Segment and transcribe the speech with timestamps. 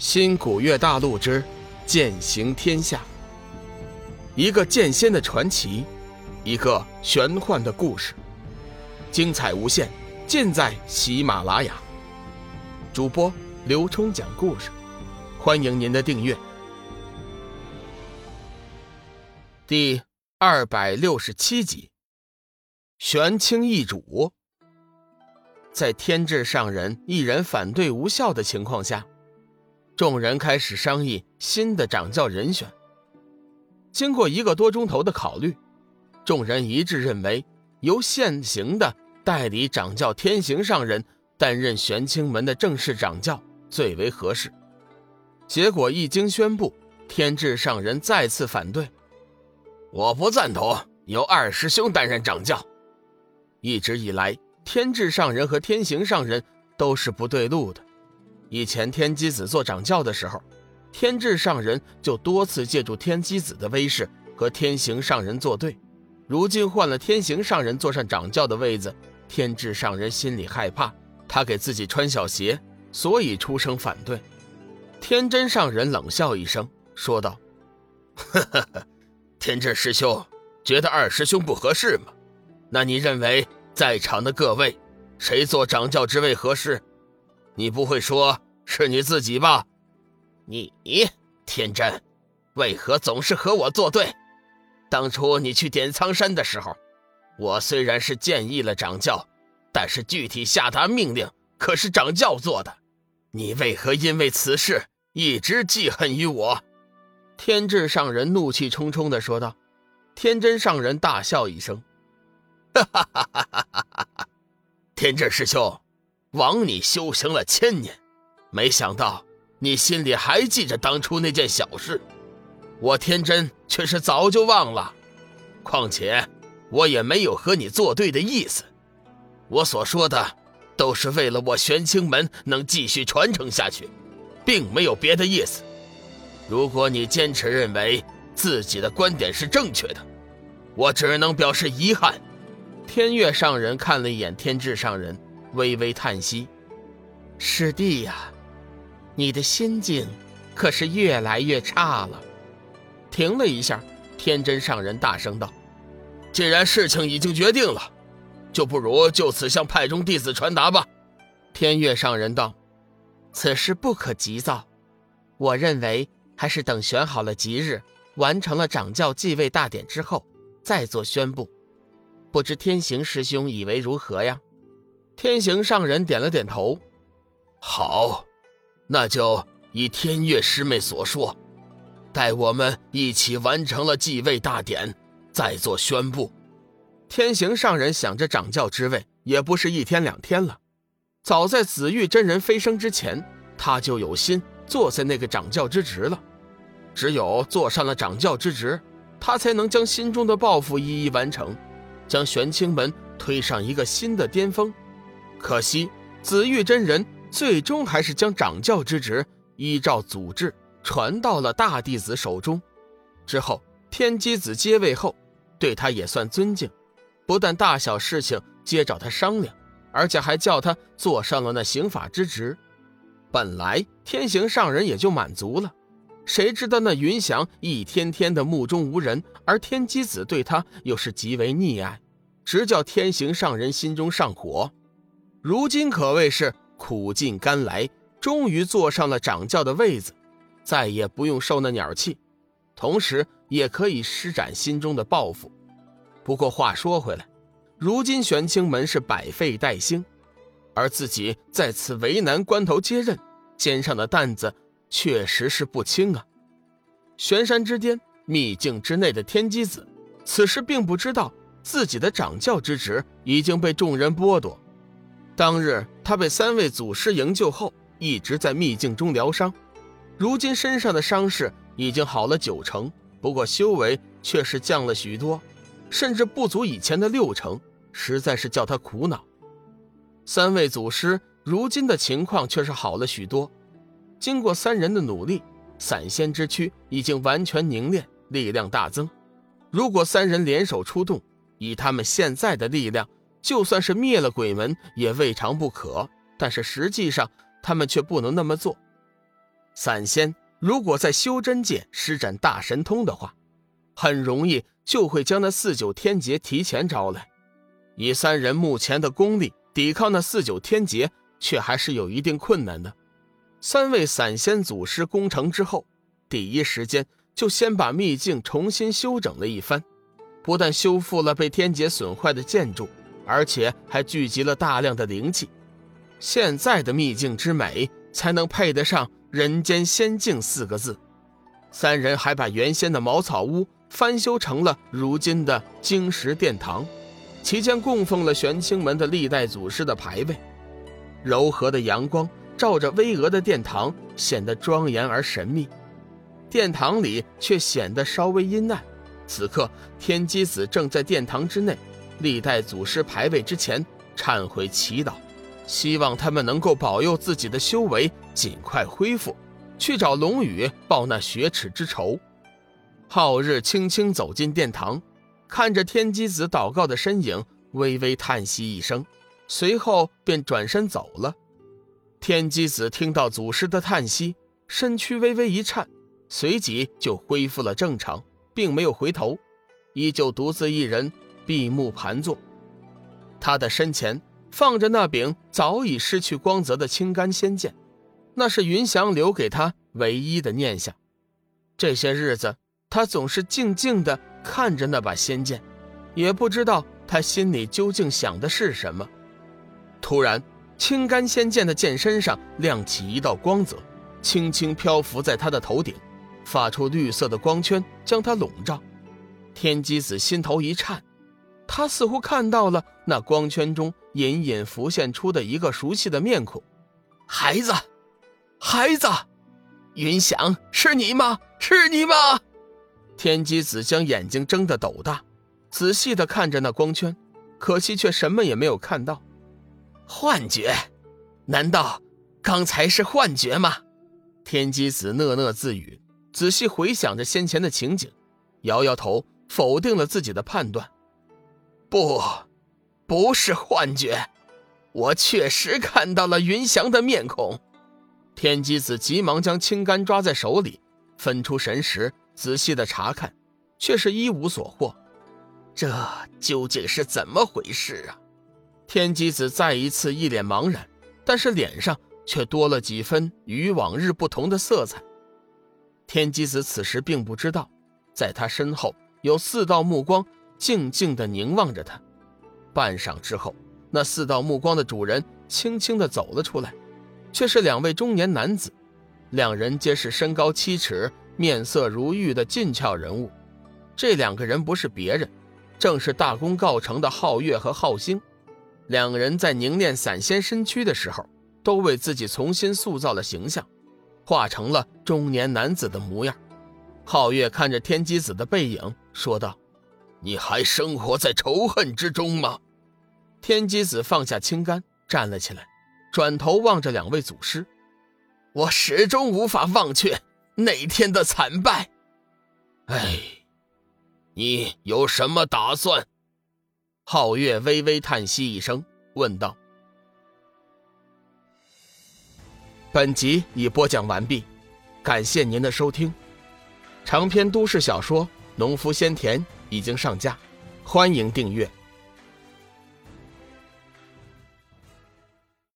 [0.00, 1.44] 新古月大陆之
[1.84, 3.02] 剑行天下，
[4.34, 5.84] 一个剑仙的传奇，
[6.42, 8.14] 一个玄幻的故事，
[9.12, 9.90] 精彩无限，
[10.26, 11.74] 尽在喜马拉雅。
[12.94, 13.30] 主播
[13.66, 14.70] 刘冲讲故事，
[15.38, 16.34] 欢迎您的订阅。
[19.66, 20.00] 第
[20.38, 21.90] 二百六十七集，
[22.98, 24.32] 玄清易主。
[25.74, 29.06] 在天智上人一人反对无效的情况下。
[30.00, 32.66] 众人开始商议新的掌教人选。
[33.92, 35.54] 经过一个多钟头的考虑，
[36.24, 37.44] 众人一致认为
[37.80, 41.04] 由现行的代理掌教天行上人
[41.36, 43.38] 担任玄清门的正式掌教
[43.68, 44.50] 最为合适。
[45.46, 46.72] 结果一经宣布，
[47.06, 48.88] 天智上人再次反对
[49.92, 50.74] ：“我不赞同
[51.04, 52.58] 由二师兄担任掌教。
[53.60, 56.42] 一直以来，天智上人和天行上人
[56.78, 57.84] 都是不对路的。”
[58.50, 60.42] 以前天机子做掌教的时候，
[60.90, 65.78] 天智上人就多次借助天机子的威势和天行上人作对。
[66.26, 68.92] 如今换了天行上人坐上掌教的位子，
[69.28, 70.92] 天智上人心里害怕，
[71.28, 74.20] 他给自己穿小鞋，所以出声反对。
[75.00, 77.38] 天真上人冷笑一声，说道
[78.16, 78.86] ：“呵呵呵，
[79.38, 80.26] 天智师兄
[80.64, 82.12] 觉得二师兄不合适吗？
[82.68, 84.76] 那你认为在场的各位，
[85.18, 86.82] 谁做掌教之位合适？”
[87.60, 89.66] 你不会说是你自己吧？
[90.46, 90.72] 你
[91.44, 92.02] 天真，
[92.54, 94.14] 为何总是和我作对？
[94.88, 96.74] 当初你去点苍山的时候，
[97.38, 99.28] 我虽然是建议了掌教，
[99.74, 102.78] 但是具体下达命令可是掌教做的。
[103.32, 106.64] 你为何因为此事一直记恨于我？
[107.36, 109.54] 天智上人怒气冲冲地说道。
[110.14, 111.82] 天真上人大笑一声
[112.72, 114.28] ：“哈哈哈哈哈哈！
[114.94, 115.78] 天智师兄。”
[116.32, 117.92] 枉你修行了千年，
[118.52, 119.24] 没想到
[119.58, 122.00] 你心里还记着当初那件小事，
[122.78, 124.94] 我天真却是早就忘了。
[125.64, 126.24] 况且
[126.70, 128.62] 我也没有和你作对的意思，
[129.48, 130.36] 我所说的
[130.76, 133.90] 都是为了我玄清门能继续传承下去，
[134.44, 135.64] 并没有别的意思。
[136.48, 138.04] 如果你坚持认为
[138.36, 140.06] 自己的观点是正确的，
[140.76, 142.14] 我只能表示遗憾。
[142.86, 145.18] 天月上人看了一眼天智上人。
[145.54, 146.46] 微微叹息
[147.38, 148.32] ：“师弟呀，
[149.14, 150.06] 你的心境
[150.54, 152.20] 可是越来越差了。”
[153.10, 153.82] 停了一下，
[154.16, 155.52] 天真上人大声道
[156.32, 157.90] ：“既然事情已经决定了，
[158.52, 160.86] 就不如就此向派中弟子传达吧。”
[161.52, 162.54] 天月上人道
[163.32, 164.66] ：“此事不可急躁，
[165.38, 167.82] 我认为还是等选好了吉日，
[168.14, 170.24] 完成了掌教继位大典之后
[170.62, 171.50] 再做宣布。
[172.30, 174.38] 不知天行师兄以为如何呀？”
[175.22, 176.80] 天行上人点了点头，
[177.60, 178.24] 好，
[178.86, 181.36] 那就以天月师妹所说，
[182.10, 184.94] 待我们一起完成了继位大典，
[185.30, 186.32] 再做宣布。
[187.06, 190.56] 天行上人想着掌教之位也不是一天两天了，
[191.22, 193.22] 早在紫玉真人飞升之前，
[193.58, 196.18] 他就有心坐在那个掌教之职了。
[196.94, 198.80] 只有坐上了掌教之职，
[199.20, 201.54] 他才能将心中的抱负一一完成，
[202.08, 204.72] 将玄清门推上一个新的巅峰。
[205.40, 205.90] 可惜，
[206.22, 209.24] 紫玉真人最终还是将掌教之职
[209.56, 212.60] 依照祖制传到了大弟子手中。
[213.26, 215.14] 之后，天机子接位后，
[215.58, 216.70] 对他也算尊敬，
[217.26, 219.54] 不但大小事情皆找他商量，
[219.92, 222.56] 而且还叫他坐上了那刑法之职。
[223.32, 225.72] 本来天行上人也就满足了，
[226.26, 232.00] 谁知道那云翔一天天的目中无人，而天机子对他又是极为溺爱，
[232.44, 234.70] 直叫天行上人心中上火。
[235.42, 237.88] 如今可谓是苦尽甘来，
[238.20, 240.12] 终于坐上了掌教的位子，
[240.62, 242.18] 再也不用受那鸟气，
[242.76, 245.50] 同时也可以施展心中的抱负。
[246.22, 247.26] 不过话说回来，
[247.78, 250.04] 如今玄清门是百废待兴，
[250.74, 253.18] 而自己在此为难关头接任，
[253.56, 254.54] 肩上的担子
[254.90, 256.22] 确实是不轻啊。
[257.16, 259.88] 玄山之巅秘境之内的天机子，
[260.22, 261.32] 此时并不知道
[261.62, 264.59] 自己的掌教之职已经被众人剥夺。
[265.40, 269.50] 当日他被三位祖师营救后，一直在秘境中疗伤，
[270.18, 272.92] 如今身上的伤势已经好了九成，
[273.22, 275.40] 不过修为却是降了许多，
[275.88, 277.58] 甚至不足以前的六成，
[277.90, 279.24] 实在是叫他苦恼。
[280.26, 283.50] 三位祖师如今的情况却是好了许多，
[284.18, 285.42] 经过三人的努力，
[285.78, 289.08] 散仙之躯已经完全凝练，力量大增。
[289.70, 291.18] 如果三人联手出动，
[291.56, 293.08] 以他们现在的力量，
[293.42, 296.08] 就算是灭了鬼门也未尝不可，
[296.38, 297.30] 但是实际上
[297.62, 298.76] 他们却不能那么做。
[299.74, 303.34] 散仙如果在修真界施展大神通的话，
[303.94, 307.28] 很容易就会将那四九天劫提前招来。
[307.96, 312.94] 以三人目前的功力，抵抗那四九天劫却还是有一定困难的。
[313.60, 315.86] 三位散仙祖师攻城之后，
[316.28, 319.84] 第一时间就先把秘境重新修整了一番，
[320.42, 322.88] 不但修复了被天劫损坏的建筑，
[323.26, 325.48] 而且还聚集了大量的灵气。
[326.18, 330.96] 现在的秘境之美，才能配得上“人间仙境”四个字。
[331.70, 336.86] 三人还把原先的茅草屋翻修成了如今的晶石殿堂。
[337.42, 340.36] 其间供奉了玄清门的历代祖师的牌位，
[341.22, 345.66] 柔和的阳光照着巍峨的殿堂，显得庄严而神秘。
[346.50, 348.78] 殿堂里却显得稍微阴暗。
[349.26, 351.78] 此刻，天机子正在殿堂之内，
[352.20, 353.84] 历代祖师牌位之前
[354.16, 355.14] 忏悔祈祷，
[355.66, 359.36] 希望他们能够保佑自己的修为尽快恢复，
[359.78, 362.18] 去找龙宇报那雪耻之仇。
[363.08, 365.00] 昊日轻轻走进殿堂。
[365.48, 369.04] 看着天机子祷告的身影，微微叹息一声，
[369.48, 371.34] 随后便转身走了。
[372.20, 374.36] 天机子听到祖师的叹息，
[374.68, 375.88] 身躯微微一颤，
[376.28, 378.22] 随即就恢复了正常，
[378.54, 379.36] 并没有回头，
[379.94, 381.12] 依旧独自一人
[381.50, 382.38] 闭目盘坐。
[383.40, 387.74] 他的身前放着那柄早已失去光泽的青干仙剑，
[388.34, 390.94] 那是云翔留给他唯一的念想。
[391.76, 392.54] 这些日子，
[392.88, 394.16] 他总是静静的。
[394.44, 395.60] 看着那把仙剑，
[396.14, 399.04] 也不知道他心里究竟想的是什么。
[400.00, 400.40] 突然，
[400.78, 403.76] 青干仙剑的剑身上亮起一道光泽，
[404.22, 405.96] 轻轻漂浮在他的头顶，
[406.44, 408.80] 发出绿色的光圈，将他笼罩。
[409.52, 411.02] 天机子心头一颤，
[411.72, 416.60] 他似乎看到了那光圈中隐隐浮现出的一个熟悉的面孔。
[417.28, 417.72] 孩子，
[418.58, 419.06] 孩子，
[419.94, 421.38] 云翔，是你吗？
[421.60, 422.14] 是你吗？
[423.16, 425.22] 天机子将眼睛睁得斗大，
[425.70, 427.16] 仔细地看着那光圈，
[427.56, 429.22] 可惜却什么也没有看到。
[430.08, 430.74] 幻觉？
[431.46, 432.02] 难道
[432.42, 433.76] 刚才是幻觉吗？
[434.44, 436.00] 天机子讷讷自语，
[436.32, 438.10] 仔细回想着先前的情景，
[438.62, 440.90] 摇摇头，否定了自己的判断。
[441.90, 442.22] 不，
[443.04, 444.30] 不是幻觉，
[444.92, 447.58] 我确实看到了云翔的面孔。
[448.36, 450.80] 天机子急忙将青杆抓在手里，
[451.18, 452.12] 分出神识。
[452.32, 453.34] 仔细的查看，
[453.76, 454.96] 却是一无所获。
[455.74, 455.94] 这
[456.38, 458.16] 究竟是怎么回事啊？
[458.86, 460.88] 天机子再一次一脸茫然，
[461.22, 461.94] 但是脸上
[462.24, 465.02] 却多了几分与往日不同的色彩。
[466.06, 467.68] 天机子此时并不知道，
[468.14, 470.24] 在他身后有四道目光
[470.60, 472.00] 静静的凝望着他。
[472.72, 473.52] 半晌之后，
[473.90, 476.72] 那四道目光的主人轻轻的走了出来，
[477.32, 478.72] 却是两位中年男子，
[479.30, 481.10] 两人皆是身高七尺。
[481.36, 483.30] 面色如玉的俊俏人物，
[483.96, 485.26] 这两个人不是别人，
[485.78, 488.20] 正是大功告成的皓月和皓星。
[488.88, 491.24] 两人在凝练散仙身躯的时候，
[491.62, 493.66] 都为自己重新塑造了形象，
[494.26, 496.36] 化成了中年男子的模样。
[497.06, 499.56] 皓月看着天机子的背影，说道
[500.20, 502.58] ：“你还生活在仇恨之中吗？”
[503.42, 505.66] 天机子放下青杆，站了起来，
[506.12, 507.66] 转头望着两位祖师
[508.52, 510.20] ：“我始终无法忘却。”
[510.56, 511.88] 那天的惨败，
[512.86, 513.18] 哎，
[514.34, 516.06] 你有什么打算？
[517.06, 518.84] 皓月微微叹息一声，
[519.14, 519.56] 问道
[522.92, 524.44] ：“本集已播讲完毕，
[525.02, 526.12] 感谢您的收听。
[527.06, 530.36] 长篇都市小说《农夫先田》已经上架，
[530.84, 531.68] 欢迎订阅。”